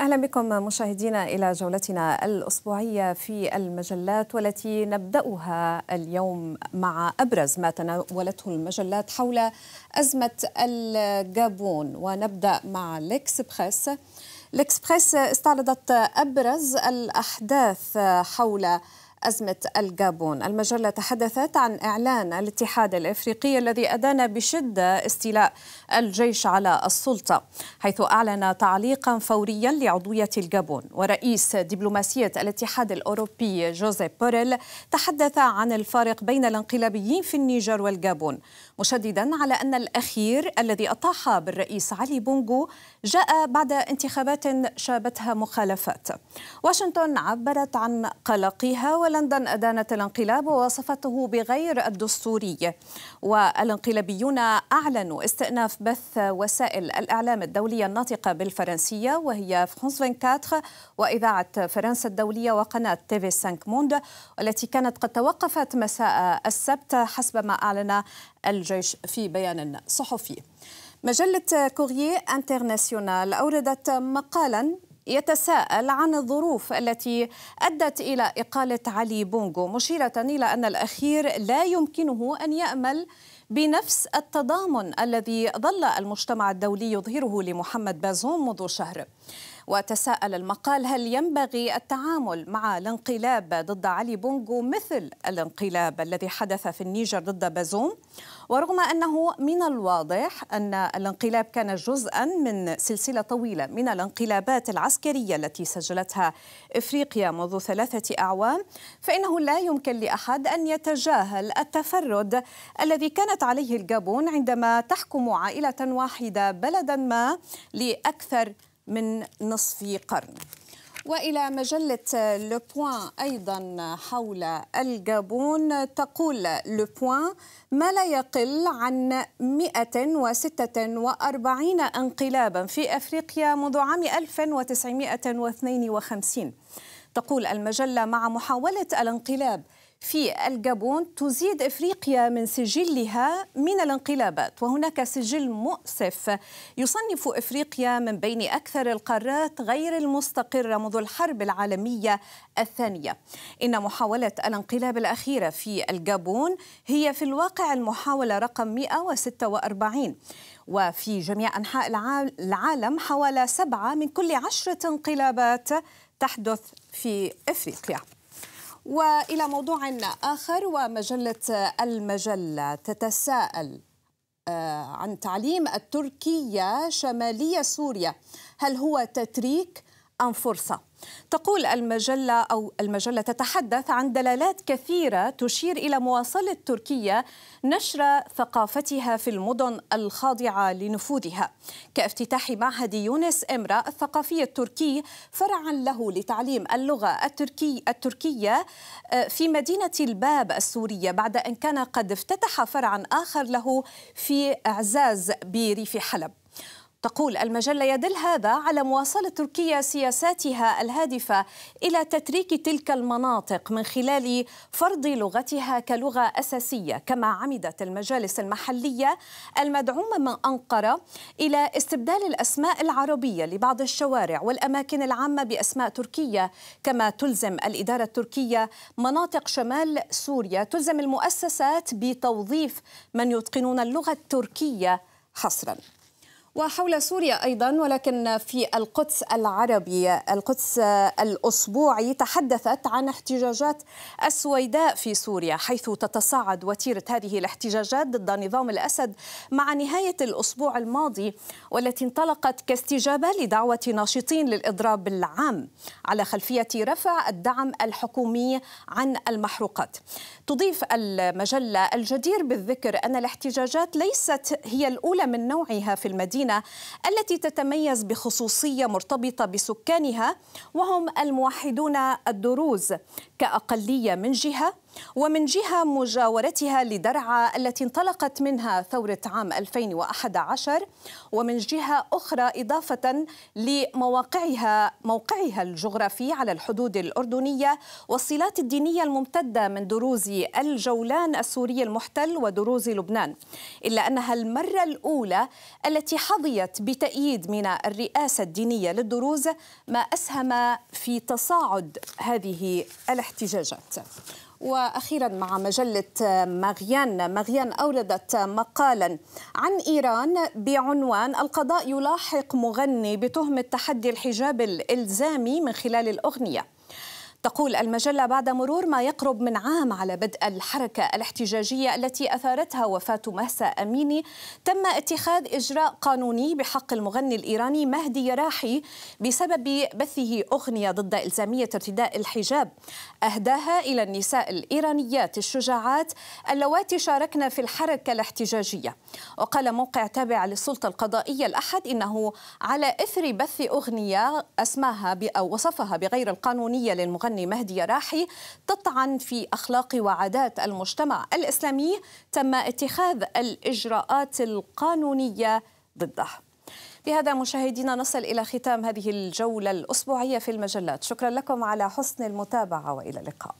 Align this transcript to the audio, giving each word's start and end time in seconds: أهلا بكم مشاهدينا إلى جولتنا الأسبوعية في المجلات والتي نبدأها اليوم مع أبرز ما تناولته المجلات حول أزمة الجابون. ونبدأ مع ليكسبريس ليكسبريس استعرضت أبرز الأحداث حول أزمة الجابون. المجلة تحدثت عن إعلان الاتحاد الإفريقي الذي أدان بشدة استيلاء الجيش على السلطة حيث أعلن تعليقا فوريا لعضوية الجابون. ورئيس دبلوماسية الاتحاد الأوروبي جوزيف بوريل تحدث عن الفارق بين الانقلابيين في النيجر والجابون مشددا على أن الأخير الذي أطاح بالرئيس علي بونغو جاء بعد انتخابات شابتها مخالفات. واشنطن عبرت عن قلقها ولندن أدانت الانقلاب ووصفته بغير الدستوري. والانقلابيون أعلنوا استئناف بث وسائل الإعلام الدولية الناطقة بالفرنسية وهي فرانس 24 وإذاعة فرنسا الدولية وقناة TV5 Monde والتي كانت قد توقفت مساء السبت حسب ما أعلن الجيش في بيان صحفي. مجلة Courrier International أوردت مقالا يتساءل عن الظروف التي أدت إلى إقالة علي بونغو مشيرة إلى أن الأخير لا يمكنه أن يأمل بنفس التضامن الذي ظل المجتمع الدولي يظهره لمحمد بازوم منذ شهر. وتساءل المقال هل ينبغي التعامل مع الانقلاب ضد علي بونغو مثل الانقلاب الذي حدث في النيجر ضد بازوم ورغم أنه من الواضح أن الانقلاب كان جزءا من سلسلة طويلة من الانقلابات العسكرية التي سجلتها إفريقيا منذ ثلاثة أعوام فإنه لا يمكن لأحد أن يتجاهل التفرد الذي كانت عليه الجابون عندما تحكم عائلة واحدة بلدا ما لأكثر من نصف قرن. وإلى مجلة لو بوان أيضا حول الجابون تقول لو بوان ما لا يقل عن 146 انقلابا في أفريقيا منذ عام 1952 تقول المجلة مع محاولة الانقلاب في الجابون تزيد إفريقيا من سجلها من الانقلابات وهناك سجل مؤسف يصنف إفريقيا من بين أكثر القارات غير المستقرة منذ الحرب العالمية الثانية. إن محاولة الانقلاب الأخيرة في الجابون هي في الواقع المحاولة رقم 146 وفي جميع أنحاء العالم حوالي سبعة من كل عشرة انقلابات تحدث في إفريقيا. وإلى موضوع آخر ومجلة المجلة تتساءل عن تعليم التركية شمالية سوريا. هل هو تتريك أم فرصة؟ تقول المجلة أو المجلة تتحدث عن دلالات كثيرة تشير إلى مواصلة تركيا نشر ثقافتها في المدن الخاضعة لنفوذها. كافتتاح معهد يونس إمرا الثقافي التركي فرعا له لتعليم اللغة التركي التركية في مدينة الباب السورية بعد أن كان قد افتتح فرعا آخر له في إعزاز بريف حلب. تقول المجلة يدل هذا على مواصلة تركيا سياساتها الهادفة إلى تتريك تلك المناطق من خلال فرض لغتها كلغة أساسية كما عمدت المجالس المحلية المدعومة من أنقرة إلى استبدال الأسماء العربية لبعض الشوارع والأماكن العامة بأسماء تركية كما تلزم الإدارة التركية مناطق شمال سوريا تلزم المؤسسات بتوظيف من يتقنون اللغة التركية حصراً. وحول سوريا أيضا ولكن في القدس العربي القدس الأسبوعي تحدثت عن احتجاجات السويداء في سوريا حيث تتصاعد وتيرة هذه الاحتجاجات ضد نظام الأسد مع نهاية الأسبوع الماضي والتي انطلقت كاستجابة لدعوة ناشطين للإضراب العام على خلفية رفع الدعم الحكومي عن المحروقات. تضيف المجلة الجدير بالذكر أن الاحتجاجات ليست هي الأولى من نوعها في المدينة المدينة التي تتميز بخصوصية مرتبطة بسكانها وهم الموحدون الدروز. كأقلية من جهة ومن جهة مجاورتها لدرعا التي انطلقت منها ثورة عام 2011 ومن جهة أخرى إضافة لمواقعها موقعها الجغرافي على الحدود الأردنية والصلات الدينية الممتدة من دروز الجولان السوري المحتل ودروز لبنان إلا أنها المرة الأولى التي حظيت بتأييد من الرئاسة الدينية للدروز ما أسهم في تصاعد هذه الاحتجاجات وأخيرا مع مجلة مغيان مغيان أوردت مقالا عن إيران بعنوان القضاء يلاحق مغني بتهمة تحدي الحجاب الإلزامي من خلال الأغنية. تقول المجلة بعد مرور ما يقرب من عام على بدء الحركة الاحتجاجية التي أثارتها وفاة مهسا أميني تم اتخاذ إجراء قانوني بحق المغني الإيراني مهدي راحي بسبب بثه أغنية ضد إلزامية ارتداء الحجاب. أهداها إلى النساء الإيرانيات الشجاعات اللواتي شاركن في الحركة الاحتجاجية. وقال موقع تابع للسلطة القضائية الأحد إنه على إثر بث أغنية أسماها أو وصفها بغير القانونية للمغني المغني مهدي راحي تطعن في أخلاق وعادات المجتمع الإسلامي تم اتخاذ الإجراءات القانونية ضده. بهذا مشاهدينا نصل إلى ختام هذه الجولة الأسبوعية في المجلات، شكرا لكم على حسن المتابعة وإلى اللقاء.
أهلا 0.00 0.16
بكم 0.16 0.48
مشاهدينا 0.48 1.24
إلى 1.24 1.52
جولتنا 1.52 2.24
الأسبوعية 2.24 3.12
في 3.12 3.56
المجلات 3.56 4.34
والتي 4.34 4.84
نبدأها 4.84 5.82
اليوم 5.92 6.56
مع 6.74 7.12
أبرز 7.20 7.60
ما 7.60 7.70
تناولته 7.70 8.48
المجلات 8.50 9.10
حول 9.10 9.50
أزمة 9.94 10.30
الجابون. 10.58 11.96
ونبدأ 11.96 12.60
مع 12.64 12.98
ليكسبريس 12.98 13.90
ليكسبريس 14.52 15.14
استعرضت 15.14 15.90
أبرز 15.90 16.76
الأحداث 16.76 17.98
حول 18.22 18.66
أزمة 19.26 19.56
الجابون. 19.76 20.42
المجلة 20.42 20.90
تحدثت 20.90 21.56
عن 21.56 21.78
إعلان 21.84 22.32
الاتحاد 22.32 22.94
الإفريقي 22.94 23.58
الذي 23.58 23.94
أدان 23.94 24.26
بشدة 24.26 25.06
استيلاء 25.06 25.52
الجيش 25.92 26.46
على 26.46 26.80
السلطة 26.84 27.42
حيث 27.80 28.00
أعلن 28.00 28.56
تعليقا 28.58 29.18
فوريا 29.18 29.72
لعضوية 29.72 30.30
الجابون. 30.36 30.82
ورئيس 30.92 31.56
دبلوماسية 31.56 32.32
الاتحاد 32.36 32.92
الأوروبي 32.92 33.72
جوزيف 33.72 34.12
بوريل 34.20 34.58
تحدث 34.90 35.38
عن 35.38 35.72
الفارق 35.72 36.24
بين 36.24 36.44
الانقلابيين 36.44 37.22
في 37.22 37.36
النيجر 37.36 37.82
والجابون 37.82 38.38
مشددا 38.78 39.30
على 39.42 39.54
أن 39.54 39.74
الأخير 39.74 40.52
الذي 40.58 40.90
أطاح 40.90 41.38
بالرئيس 41.38 41.92
علي 41.92 42.20
بونغو 42.20 42.68
جاء 43.04 43.46
بعد 43.46 43.72
انتخابات 43.72 44.44
شابتها 44.78 45.34
مخالفات. 45.34 46.08
واشنطن 46.62 47.18
عبرت 47.18 47.76
عن 47.76 48.06
قلقها 48.24 48.96
ولندن 49.16 49.48
أدانت 49.48 49.92
الانقلاب 49.92 50.46
ووصفته 50.46 51.26
بغير 51.26 51.86
الدستوري. 51.86 52.72
والانقلابيون 53.22 54.38
أعلنوا 54.72 55.24
استئناف 55.24 55.76
بث 55.82 56.18
وسائل 56.18 56.84
الإعلام 56.84 57.42
الدولية 57.42 57.86
الناطقة 57.86 58.32
بالفرنسية 58.32 59.16
وهي 59.16 59.66
فرانس 59.66 60.02
24 60.02 60.62
وإذاعة 60.98 61.66
فرنسا 61.66 62.08
الدولية 62.08 62.52
وقناة 62.52 62.98
TV5 63.08 63.30
Monde 63.30 64.00
والتي 64.38 64.66
كانت 64.66 64.98
قد 64.98 65.08
توقفت 65.08 65.76
مساء 65.76 66.40
السبت 66.46 66.94
حسب 66.94 67.46
ما 67.46 67.52
أعلن 67.52 68.02
الجيش 68.46 68.96
في 69.06 69.28
بيان 69.28 69.80
صحفي. 69.86 70.42
مجلة 71.04 71.68
Courrier 71.74 72.16
International 72.16 73.32
أوردت 73.32 73.90
مقالا 73.90 74.76
يتساءل 75.06 75.90
عن 75.90 76.14
الظروف 76.14 76.72
التي 76.72 77.28
أدت 77.62 78.00
إلى 78.00 78.32
إقالة 78.38 78.80
علي 78.86 79.24
بونغو 79.24 79.68
مشيرة 79.68 80.12
إلى 80.16 80.44
أن 80.44 80.64
الأخير 80.64 81.40
لا 81.40 81.64
يمكنه 81.64 82.36
أن 82.44 82.52
يأمل 82.52 83.06
بنفس 83.50 84.06
التضامن 84.06 85.00
الذي 85.00 85.50
ظل 85.58 85.84
المجتمع 85.84 86.50
الدولي 86.50 86.92
يظهره 86.92 87.42
لمحمد 87.42 88.00
بازوم 88.00 88.48
منذ 88.48 88.66
شهر. 88.66 89.04
وتساءل 89.66 90.34
المقال 90.34 90.86
هل 90.86 91.00
ينبغي 91.14 91.76
التعامل 91.76 92.50
مع 92.50 92.78
الانقلاب 92.78 93.54
ضد 93.54 93.86
علي 93.86 94.16
بونغو 94.16 94.62
مثل 94.62 95.10
الانقلاب 95.26 96.00
الذي 96.00 96.28
حدث 96.28 96.68
في 96.68 96.80
النيجر 96.80 97.18
ضد 97.18 97.54
بازوم 97.54 97.96
ورغم 98.48 98.80
أنه 98.80 99.34
من 99.38 99.62
الواضح 99.62 100.42
أن 100.52 100.74
الانقلاب 100.74 101.44
كان 101.44 101.74
جزءا 101.74 102.24
من 102.24 102.78
سلسلة 102.78 103.20
طويلة 103.20 103.66
من 103.66 103.88
الانقلابات 103.88 104.70
العسكرية 104.70 105.36
التي 105.36 105.64
سجلتها 105.64 106.32
إفريقيا 106.76 107.30
منذ 107.30 107.58
ثلاثة 107.58 108.14
أعوام 108.18 108.64
فإنه 109.00 109.40
لا 109.40 109.58
يمكن 109.58 109.96
لأحد 109.96 110.46
أن 110.46 110.66
يتجاهل 110.66 111.58
التفرد 111.58 112.42
الذي 112.80 113.08
كانت 113.08 113.42
عليه 113.42 113.76
الجابون 113.76 114.28
عندما 114.28 114.80
تحكم 114.80 115.30
عائلة 115.30 115.74
واحدة 115.80 116.50
بلدا 116.50 116.96
ما 116.96 117.38
لأكثر 117.74 118.52
من 118.86 119.24
نصف 119.40 120.00
قرن. 120.08 120.34
وإلى 121.08 121.50
مجلة 121.50 122.36
لو 122.36 122.60
بوان 122.74 123.10
أيضا 123.20 123.96
حول 124.10 124.42
الجابون 124.76 125.94
تقول 125.94 126.42
لو 126.66 126.86
بوان 127.00 127.34
ما 127.70 127.92
لا 127.92 128.04
يقل 128.04 128.66
عن 128.66 129.24
146 129.40 131.80
انقلابا 131.80 132.66
في 132.66 132.96
أفريقيا 132.96 133.54
منذ 133.54 133.78
عام 133.78 134.02
1952 134.02 136.52
تقول 137.14 137.46
المجلة 137.46 138.04
مع 138.04 138.28
محاولة 138.28 138.86
الانقلاب 139.00 139.62
في 140.00 140.46
الجابون 140.46 141.14
تزيد 141.14 141.62
إفريقيا 141.62 142.28
من 142.28 142.46
سجلها 142.46 143.48
من 143.54 143.80
الانقلابات 143.80 144.62
وهناك 144.62 145.04
سجل 145.04 145.50
مؤسف 145.50 146.38
يصنف 146.76 147.28
إفريقيا 147.28 147.98
من 147.98 148.20
بين 148.20 148.42
أكثر 148.42 148.90
القارات 148.90 149.60
غير 149.60 149.96
المستقرة 149.96 150.76
منذ 150.76 150.96
الحرب 150.96 151.42
العالمية 151.42 152.20
الثانية. 152.58 153.18
إن 153.62 153.80
محاولة 153.80 154.32
الانقلاب 154.44 154.98
الأخيرة 154.98 155.50
في 155.50 155.90
الجابون 155.90 156.56
هي 156.86 157.12
في 157.12 157.22
الواقع 157.24 157.72
المحاولة 157.72 158.38
رقم 158.38 158.68
146 158.68 160.16
وفي 160.66 161.20
جميع 161.20 161.56
أنحاء 161.56 161.86
العالم 162.40 162.98
حوالي 162.98 163.46
سبعة 163.46 163.94
من 163.94 164.08
كل 164.08 164.34
عشرة 164.34 164.78
انقلابات 164.88 165.68
تحدث 166.20 166.60
في 166.92 167.32
إفريقيا. 167.48 168.15
وإلى 168.86 169.48
موضوع 169.48 169.88
آخر 170.22 170.66
ومجلة 170.66 171.72
المجلة 171.80 172.74
تتساءل 172.74 173.80
عن 174.48 175.20
تعليم 175.20 175.68
التركية 175.68 176.88
شمالية 176.88 177.62
سوريا. 177.62 178.14
هل 178.58 178.76
هو 178.76 179.08
تتريك 179.14 179.84
أم 180.20 180.32
فرصة؟ 180.32 180.80
تقول 181.30 181.66
المجلة 181.66 182.32
أو 182.32 182.72
المجلة 182.80 183.20
تتحدث 183.20 183.90
عن 183.90 184.12
دلالات 184.12 184.60
كثيرة 184.60 185.30
تشير 185.30 185.76
إلى 185.76 185.98
مواصلة 185.98 186.56
تركيا 186.66 187.24
نشر 187.64 188.20
ثقافتها 188.36 189.16
في 189.16 189.30
المدن 189.30 189.80
الخاضعة 189.92 190.72
لنفوذها. 190.72 191.50
كافتتاح 191.94 192.50
معهد 192.50 192.94
يونس 192.94 193.44
إمرا 193.50 193.84
الثقافي 193.88 194.42
التركي 194.42 195.02
فرعا 195.30 195.72
له 195.72 196.12
لتعليم 196.12 196.64
اللغة 196.72 197.24
التركي 197.24 197.82
التركية 197.88 198.66
في 199.28 199.48
مدينة 199.48 199.90
الباب 200.00 200.52
السورية 200.52 201.10
بعد 201.10 201.36
أن 201.36 201.54
كان 201.54 201.78
قد 201.78 202.12
افتتح 202.12 202.64
فرعا 202.64 203.02
آخر 203.12 203.42
له 203.42 203.82
في 204.14 204.56
إعزاز 204.66 205.32
بريف 205.44 205.96
حلب. 205.96 206.32
تقول 207.06 207.36
المجلة 207.36 207.84
يدل 207.84 208.16
هذا 208.16 208.48
على 208.48 208.82
مواصلة 208.82 209.28
تركيا 209.28 209.80
سياساتها 209.80 210.82
الهادفة 210.82 211.46
إلى 211.82 212.04
تتريك 212.04 212.66
تلك 212.66 212.90
المناطق 212.90 213.72
من 213.72 213.82
خلال 213.82 214.44
فرض 214.72 215.06
لغتها 215.06 215.80
كلغة 215.80 216.32
أساسية 216.36 217.02
كما 217.06 217.26
عمدت 217.26 217.82
المجالس 217.82 218.40
المحلية 218.40 219.18
المدعومة 219.58 220.18
من 220.18 220.36
أنقرة 220.46 221.00
إلى 221.40 221.70
استبدال 221.76 222.26
الأسماء 222.26 222.80
العربية 222.80 223.44
لبعض 223.44 223.80
الشوارع 223.80 224.42
والأماكن 224.42 225.02
العامة 225.02 225.42
بأسماء 225.42 225.88
تركية 225.88 226.50
كما 226.84 227.10
تلزم 227.10 227.52
الإدارة 227.52 228.02
التركية 228.02 228.70
مناطق 228.98 229.48
شمال 229.48 230.02
سوريا 230.10 230.64
تلزم 230.64 231.00
المؤسسات 231.00 231.94
بتوظيف 231.94 232.80
من 233.14 233.30
يتقنون 233.30 233.80
اللغة 233.80 234.12
التركية 234.12 235.02
حصراً. 235.34 235.76
وحول 236.56 237.02
سوريا 237.02 237.44
أيضا 237.44 237.70
ولكن 237.70 238.38
في 238.38 238.66
القدس 238.74 239.22
العربي 239.22 240.14
القدس 240.30 240.78
الأسبوعي 241.20 242.14
تحدثت 242.14 242.86
عن 242.86 243.08
احتجاجات 243.08 243.82
السويداء 244.24 244.94
في 244.94 245.14
سوريا 245.14 245.56
حيث 245.56 245.90
تتصاعد 245.90 246.64
وتيرة 246.64 247.02
هذه 247.10 247.38
الاحتجاجات 247.38 248.06
ضد 248.06 248.44
نظام 248.44 248.70
الأسد 248.70 249.14
مع 249.50 249.72
نهاية 249.72 250.16
الأسبوع 250.20 250.78
الماضي 250.78 251.34
والتي 251.70 252.04
انطلقت 252.04 252.60
كاستجابة 252.60 253.28
لدعوة 253.40 253.80
ناشطين 253.94 254.48
للإضراب 254.48 255.08
العام 255.08 255.68
على 256.04 256.24
خلفية 256.24 256.68
رفع 256.76 257.28
الدعم 257.28 257.72
الحكومي 257.82 258.60
عن 258.88 259.16
المحروقات. 259.28 259.96
تضيف 260.46 260.84
المجلة 260.92 261.80
الجدير 261.94 262.42
بالذكر 262.42 263.00
أن 263.04 263.16
الاحتجاجات 263.16 263.96
ليست 263.96 264.58
هي 264.64 264.88
الأولى 264.88 265.26
من 265.26 265.48
نوعها 265.48 265.94
في 265.94 266.08
المدينة 266.08 266.45
المدينة 266.46 266.62
التي 267.08 267.38
تتميز 267.38 268.02
بخصوصية 268.02 268.86
مرتبطة 268.86 269.44
بسكانها 269.44 270.36
وهم 270.74 271.06
الموحدون 271.18 271.96
الدروز. 272.28 272.94
كأقلية 273.38 274.14
من 274.14 274.32
جهة 274.32 274.74
ومن 275.16 275.44
جهة 275.44 275.84
مجاورتها 275.84 276.84
لدرعا 276.84 277.56
التي 277.56 277.84
انطلقت 277.84 278.42
منها 278.42 278.82
ثورة 278.82 279.18
عام 279.26 279.52
2011 279.52 280.86
ومن 281.32 281.58
جهة 281.58 282.06
أخرى 282.12 282.50
إضافة 282.56 283.26
لمواقعها 283.56 284.92
موقعها 285.04 285.62
الجغرافي 285.62 286.32
على 286.32 286.52
الحدود 286.52 286.96
الأردنية 286.96 287.78
والصلات 288.08 288.58
الدينية 288.58 289.02
الممتدة 289.02 289.68
من 289.68 289.86
دروز 289.86 290.28
الجولان 290.58 291.36
السوري 291.36 291.82
المحتل 291.82 292.36
ودروز 292.36 292.88
لبنان 292.88 293.34
إلا 293.84 294.06
أنها 294.06 294.34
المرة 294.34 294.82
الأولى 294.82 295.48
التي 295.86 296.18
حظيت 296.18 296.82
بتأييد 296.82 297.50
من 297.50 297.66
الرئاسة 297.66 298.42
الدينية 298.42 298.92
للدروز 298.92 299.48
ما 299.88 299.98
أسهم 299.98 300.76
في 300.92 301.20
تصاعد 301.20 301.98
هذه 302.18 302.84
الاحتجاجات 303.10 303.25
وأخيرا 304.60 305.28
مع 305.28 305.58
مجلة 305.58 306.04
مغيان 306.44 307.34
مغيان 307.34 307.72
أوردت 307.72 308.36
مقالا 308.36 309.18
عن 309.54 309.72
إيران 309.86 310.34
بعنوان 310.54 311.34
القضاء 311.34 311.90
يلاحق 311.90 312.54
مغني 312.54 313.16
بتهمة 313.16 313.60
تحدي 313.60 314.10
الحجاب 314.10 314.60
الإلزامي 314.60 315.60
من 315.60 315.72
خلال 315.72 316.08
الأغنية. 316.08 316.75
تقول 317.46 317.76
المجلة 317.76 318.26
بعد 318.26 318.48
مرور 318.48 318.86
ما 318.86 319.02
يقرب 319.02 319.40
من 319.40 319.56
عام 319.56 319.92
على 319.92 320.16
بدء 320.16 320.46
الحركة 320.46 321.02
الاحتجاجية 321.02 321.94
التي 321.94 322.34
أثارتها 322.34 322.86
وفاة 322.86 323.22
مهسا 323.26 323.64
أميني 323.64 324.24
تم 324.64 324.86
اتخاذ 324.86 325.54
إجراء 325.54 325.88
قانوني 326.00 326.54
بحق 326.54 326.92
المغني 326.92 327.34
الإيراني 327.34 327.86
مهدي 327.86 328.34
راحي 328.34 328.82
بسبب 329.20 329.88
بثه 329.94 330.44
أغنية 330.52 330.90
ضد 330.90 331.14
إلزامية 331.14 331.68
ارتداء 331.74 332.16
الحجاب. 332.16 332.72
أهداها 333.22 333.80
إلى 333.80 334.02
النساء 334.02 334.50
الإيرانيات 334.50 335.38
الشجاعات 335.38 336.12
اللواتي 336.50 336.98
شاركن 336.98 337.48
في 337.48 337.60
الحركة 337.60 338.12
الاحتجاجية. 338.12 338.96
وقال 339.38 339.72
موقع 339.72 340.06
تابع 340.06 340.46
للسلطة 340.46 340.86
القضائية 340.86 341.46
الأحد 341.46 341.86
إنه 341.86 342.32
على 342.60 342.96
إثر 343.00 343.32
بث 343.32 343.60
أغنية 343.60 344.46
أسماها 344.58 345.18
أو 345.36 345.54
وصفها 345.54 345.96
بغير 345.96 346.30
القانونية 346.30 346.94
للمغني 346.94 347.35
المغني 347.36 347.46
مهدي 347.46 347.84
راحي 347.84 348.26
تطعن 348.66 349.18
في 349.18 349.46
أخلاق 349.52 349.88
وعادات 349.94 350.60
المجتمع 350.60 351.26
الإسلامي 351.32 352.00
تم 352.32 352.54
اتخاذ 352.54 353.24
الإجراءات 353.36 354.40
القانونية 354.40 355.62
ضده. 355.98 356.26
بهذا 357.06 357.34
مشاهدينا 357.34 357.94
نصل 357.94 358.18
إلى 358.18 358.44
ختام 358.44 358.84
هذه 358.84 359.10
الجولة 359.10 359.70
الأسبوعية 359.70 360.38
في 360.38 360.50
المجلات، 360.50 361.04
شكرا 361.04 361.30
لكم 361.30 361.64
على 361.64 361.90
حسن 361.90 362.24
المتابعة 362.24 362.92
وإلى 362.92 363.20
اللقاء. 363.20 363.54